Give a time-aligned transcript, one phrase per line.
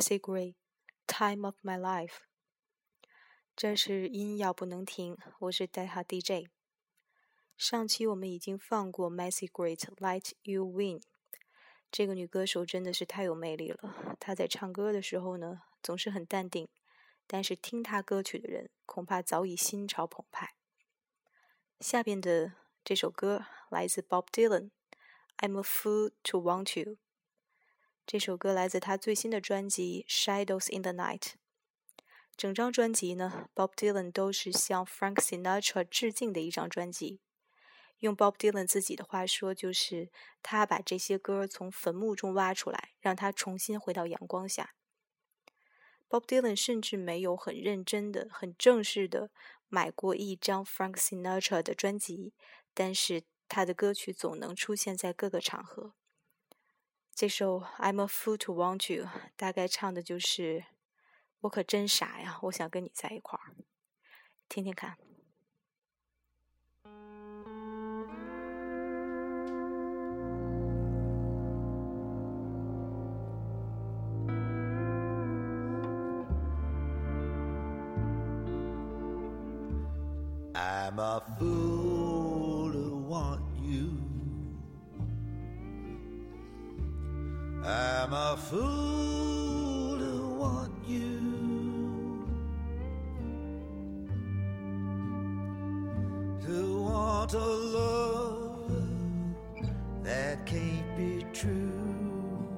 [0.00, 0.54] Macy Gray，
[1.06, 2.06] 《Time of My Life》。
[3.54, 6.48] 这是音要不能停，我是代哈 DJ。
[7.58, 11.00] 上期我们已经放过 Macy Gray，《Let You Win》。
[11.92, 14.16] 这个女歌手真的是太有魅力了。
[14.18, 16.70] 她在唱歌的时候呢，总是很淡定，
[17.26, 20.54] 但是听她歌曲的人恐怕早已心潮澎湃。
[21.78, 24.70] 下边的这首歌来自 Bob Dylan，
[25.36, 26.94] 《I'm a Fool to Want You》。
[28.10, 31.20] 这首歌来自他最新的专辑《Shadows in the Night》。
[32.36, 37.20] 整张专辑呢，Bob Dylan 都是向 Frank Sinatra 致敬的一张专辑。
[38.00, 40.10] 用 Bob Dylan 自己的话说，就是
[40.42, 44.74] 他把这些歌从坟墓中挖出来，让他重新回到阳光下。
[46.08, 49.30] Bob Dylan 甚至没有很认真的、很正式的
[49.68, 52.32] 买过一张 Frank Sinatra 的专辑，
[52.74, 55.94] 但是他的歌曲总能出现在各个场合。
[57.20, 59.06] 这首 i'm a fool to want you
[59.36, 60.64] 大概唱的就是
[61.40, 63.52] 我可真傻呀我想跟你在一块儿
[64.48, 64.96] 听听看
[80.54, 83.92] i'm a fool to want you
[87.64, 92.26] I'm a fool to want you.
[96.46, 98.72] To want a love
[100.02, 102.48] that can't be true.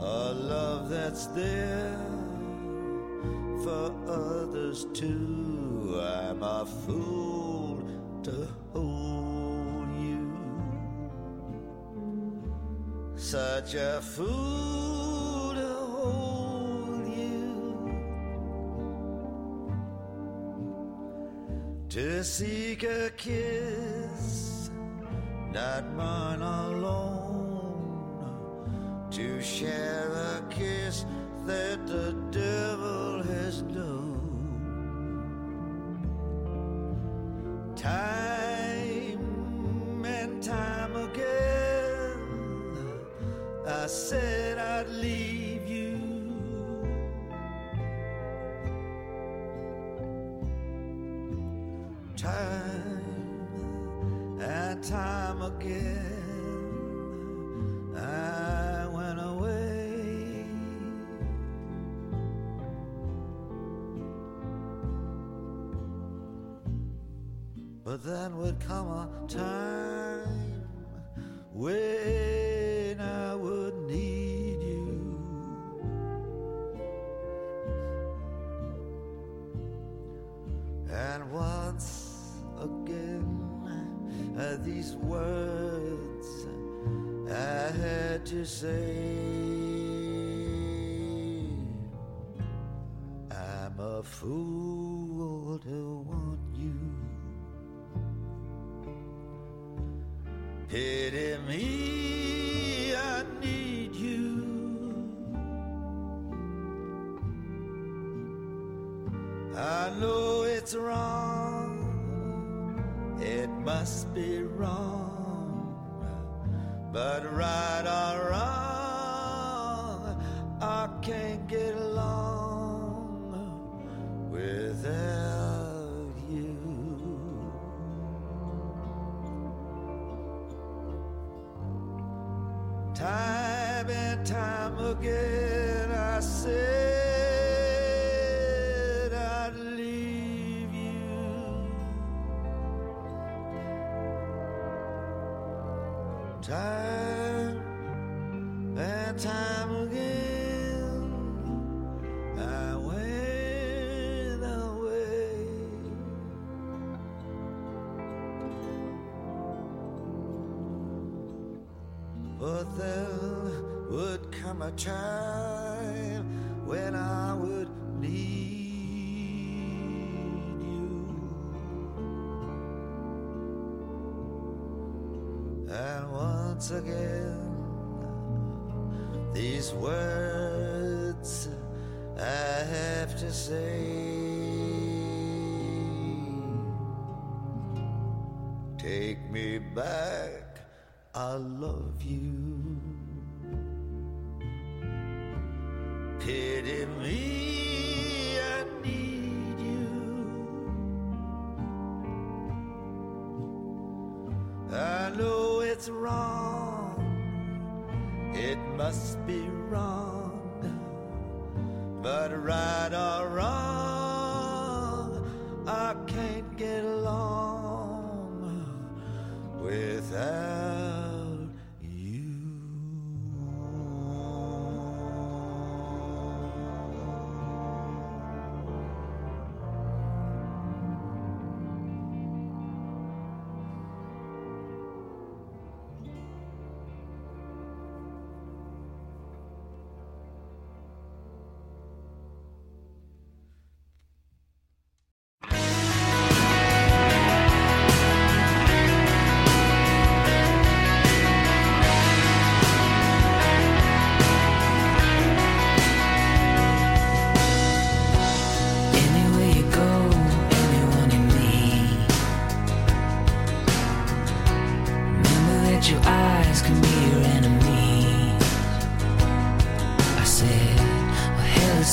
[0.00, 1.98] A love that's there
[3.64, 5.98] for others too.
[6.02, 7.17] I'm a fool
[13.38, 17.52] Such a fool to hold you.
[21.90, 24.70] To seek a kiss,
[25.52, 27.46] not mine alone.
[29.12, 31.06] To share a kiss
[31.46, 32.17] that the
[44.78, 45.98] I'd leave you.
[52.16, 53.02] Time
[54.40, 56.07] and time again,
[100.70, 101.77] Pity me,
[162.48, 163.50] But there
[163.90, 166.24] would come a time
[166.64, 167.68] when I would
[168.00, 168.08] need
[170.58, 170.88] you.
[175.68, 177.36] And once again,
[179.34, 181.50] these words
[182.18, 184.08] I have to say.
[188.78, 190.47] Take me back,
[191.20, 192.78] I love you.
[196.20, 199.88] Pity me, I need you.
[204.72, 206.94] I know it's wrong,
[208.32, 210.40] it must be wrong,
[212.00, 213.07] but right or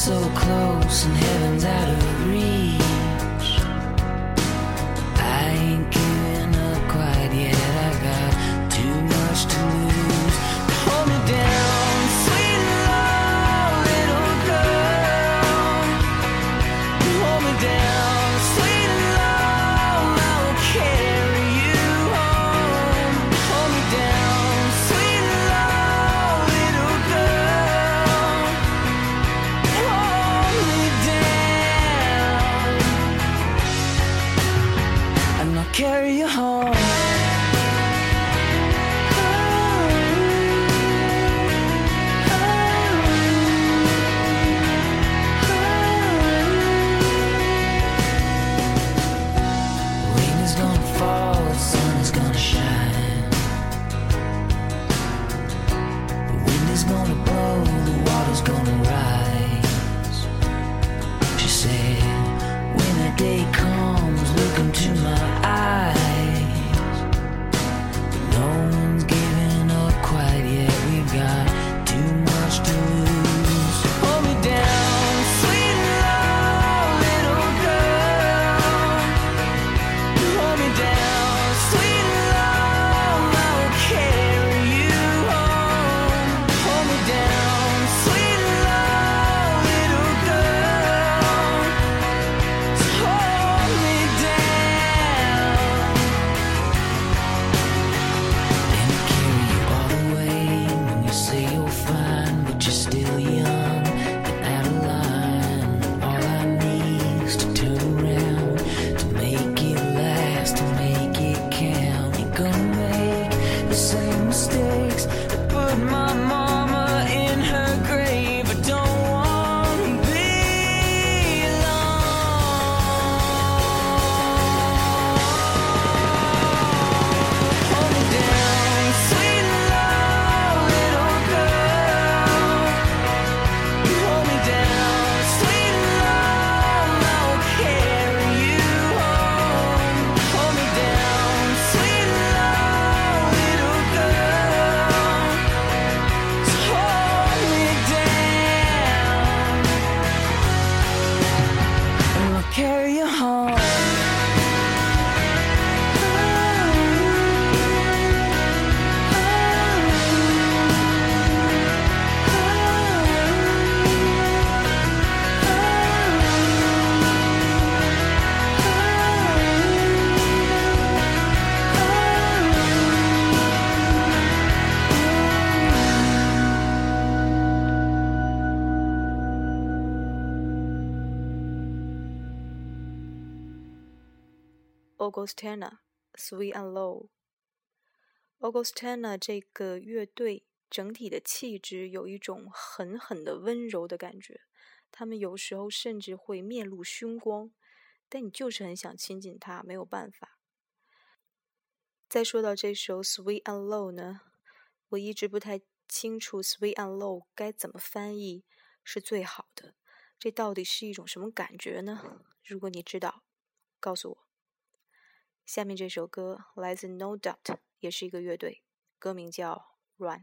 [0.05, 2.94] so close and heaven's out of reach.
[185.05, 185.81] Augustana
[186.15, 187.09] Sweet and Low。
[188.39, 194.41] Augustana 这个乐队整体的气质有一种狠狠的温柔的感觉，
[194.91, 197.51] 他们有时候甚至会面露凶光，
[198.09, 200.39] 但你就是很想亲近他，没有办法。
[202.09, 204.21] 再说到这首 Sweet and Low 呢，
[204.89, 208.43] 我一直不太清楚 Sweet and Low 该怎么翻译
[208.83, 209.75] 是最好的，
[210.17, 212.25] 这到底是一种什么感觉呢？
[212.43, 213.23] 如果你知道，
[213.79, 214.24] 告诉我。
[215.45, 218.63] 下面这首歌来自 No Doubt，也是一个乐队，
[218.97, 219.53] 歌名叫
[220.03, 220.19] 《Run》。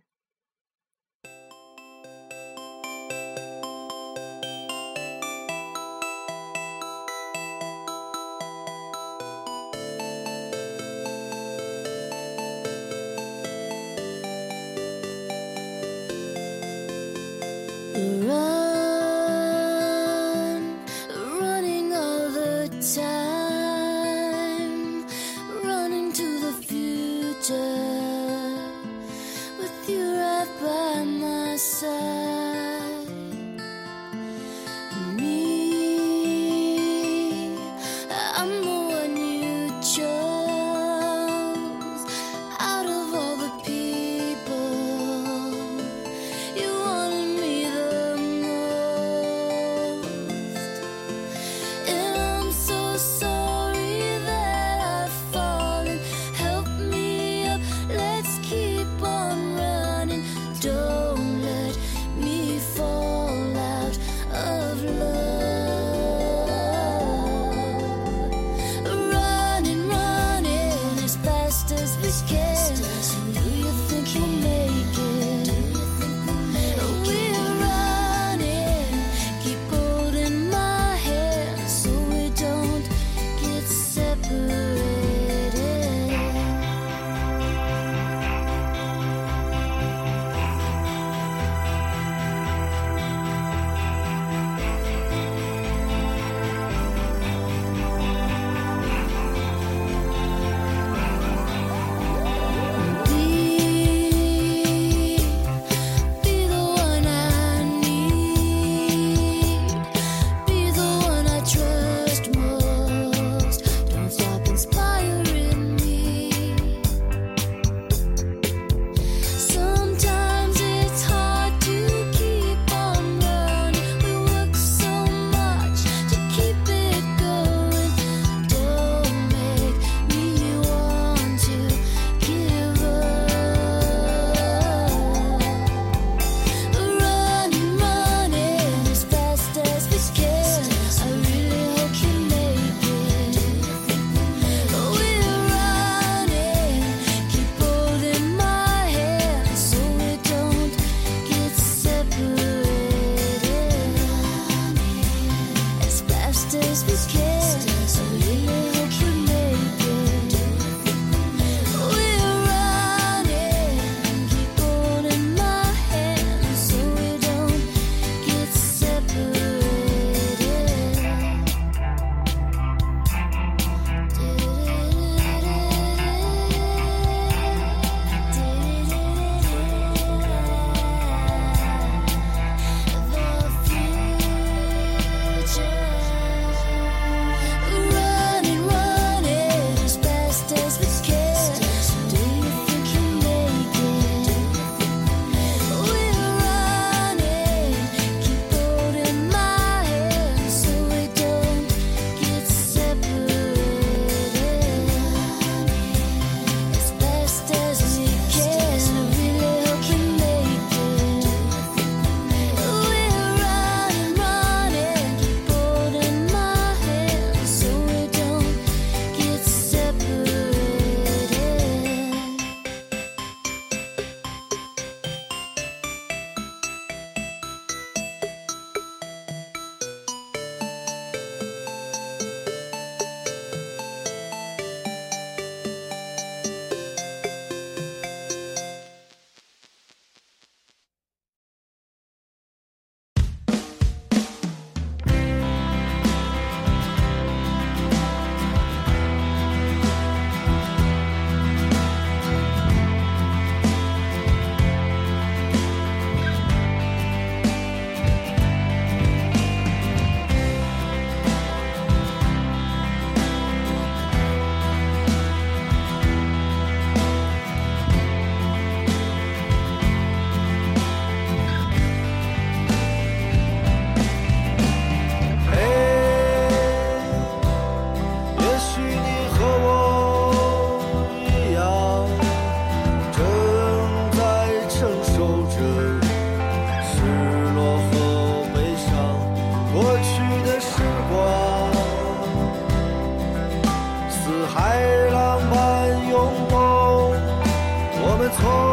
[298.33, 298.72] 错。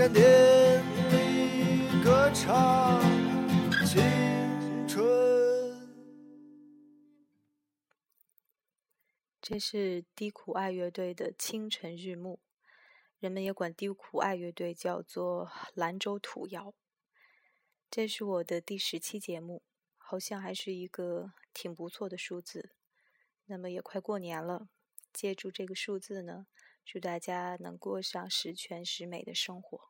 [0.00, 0.82] 在山巅
[1.12, 2.98] 里歌唱
[3.86, 4.98] 青春。
[9.42, 12.36] 这是低苦爱乐队的《清晨日暮》，
[13.18, 16.72] 人们也管低苦爱乐队叫做兰州土谣。
[17.90, 19.62] 这是我的第十期节目，
[19.98, 22.70] 好像还是一个挺不错的数字。
[23.44, 24.70] 那么也快过年了，
[25.12, 26.46] 借助这个数字呢，
[26.86, 29.89] 祝大家能过上十全十美的生活。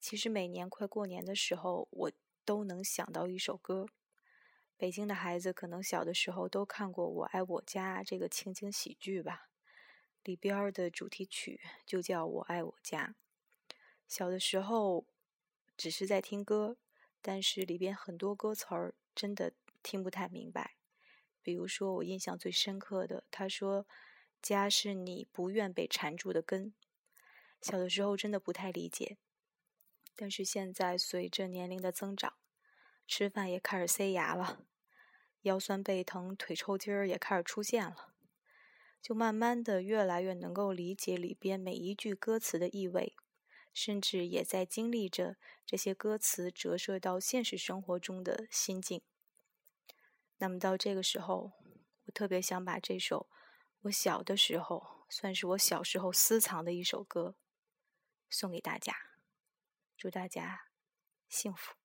[0.00, 2.12] 其实每年快过年的时候，我
[2.44, 3.86] 都能想到一首歌。
[4.76, 9.50] 北京的孩子可能小的时候都看过《我爱我家》这个情景喜剧吧，
[10.24, 13.14] 里边的主题曲就叫《我爱我家》。
[14.08, 15.06] 小的时候
[15.76, 16.78] 只是在听歌，
[17.20, 20.76] 但是里边很多歌词儿真的听不太明白。
[21.42, 23.86] 比如说，我印象最深刻的，他说
[24.40, 26.72] ：“家是你不愿被缠住的根。”
[27.60, 29.18] 小的时候真的不太理解，
[30.20, 32.34] 但是现在随着年龄的增长，
[33.06, 34.66] 吃饭也开始塞牙了，
[35.40, 38.12] 腰酸背疼、腿抽筋儿也开始出现了，
[39.00, 43.16] 就慢慢的越来越能够理解里边每一句歌词的意味，
[43.72, 49.00] 甚至也在经历着这些歌词折射到现实生活中的心境。
[50.36, 51.52] 那么到这个时候，
[52.04, 53.30] 我特别想把这首
[53.84, 57.36] 我小的时候，算是我小时候私藏的一首歌，
[58.28, 58.94] 送给大家，
[60.00, 60.58] 祝大家
[61.28, 61.79] 幸福。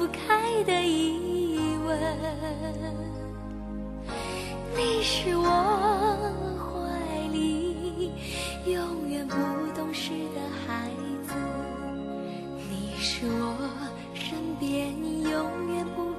[0.00, 1.94] 不开的疑问，
[4.74, 5.44] 你是我
[6.56, 8.10] 怀里
[8.64, 9.36] 永远不
[9.76, 10.88] 懂事的孩
[11.22, 11.34] 子，
[12.70, 13.54] 你是我
[14.14, 14.88] 身边
[15.22, 16.09] 永远不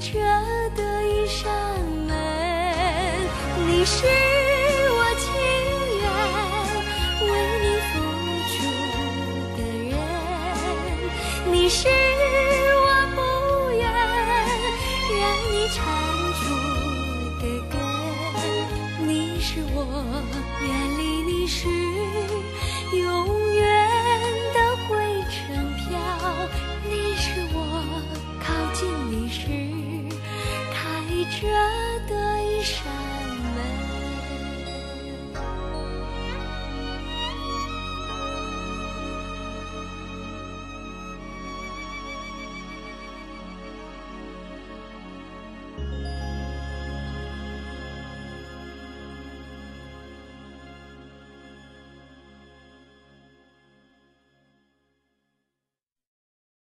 [0.00, 0.18] 着
[0.74, 1.52] 的一扇
[2.08, 2.16] 门，
[3.66, 4.06] 你是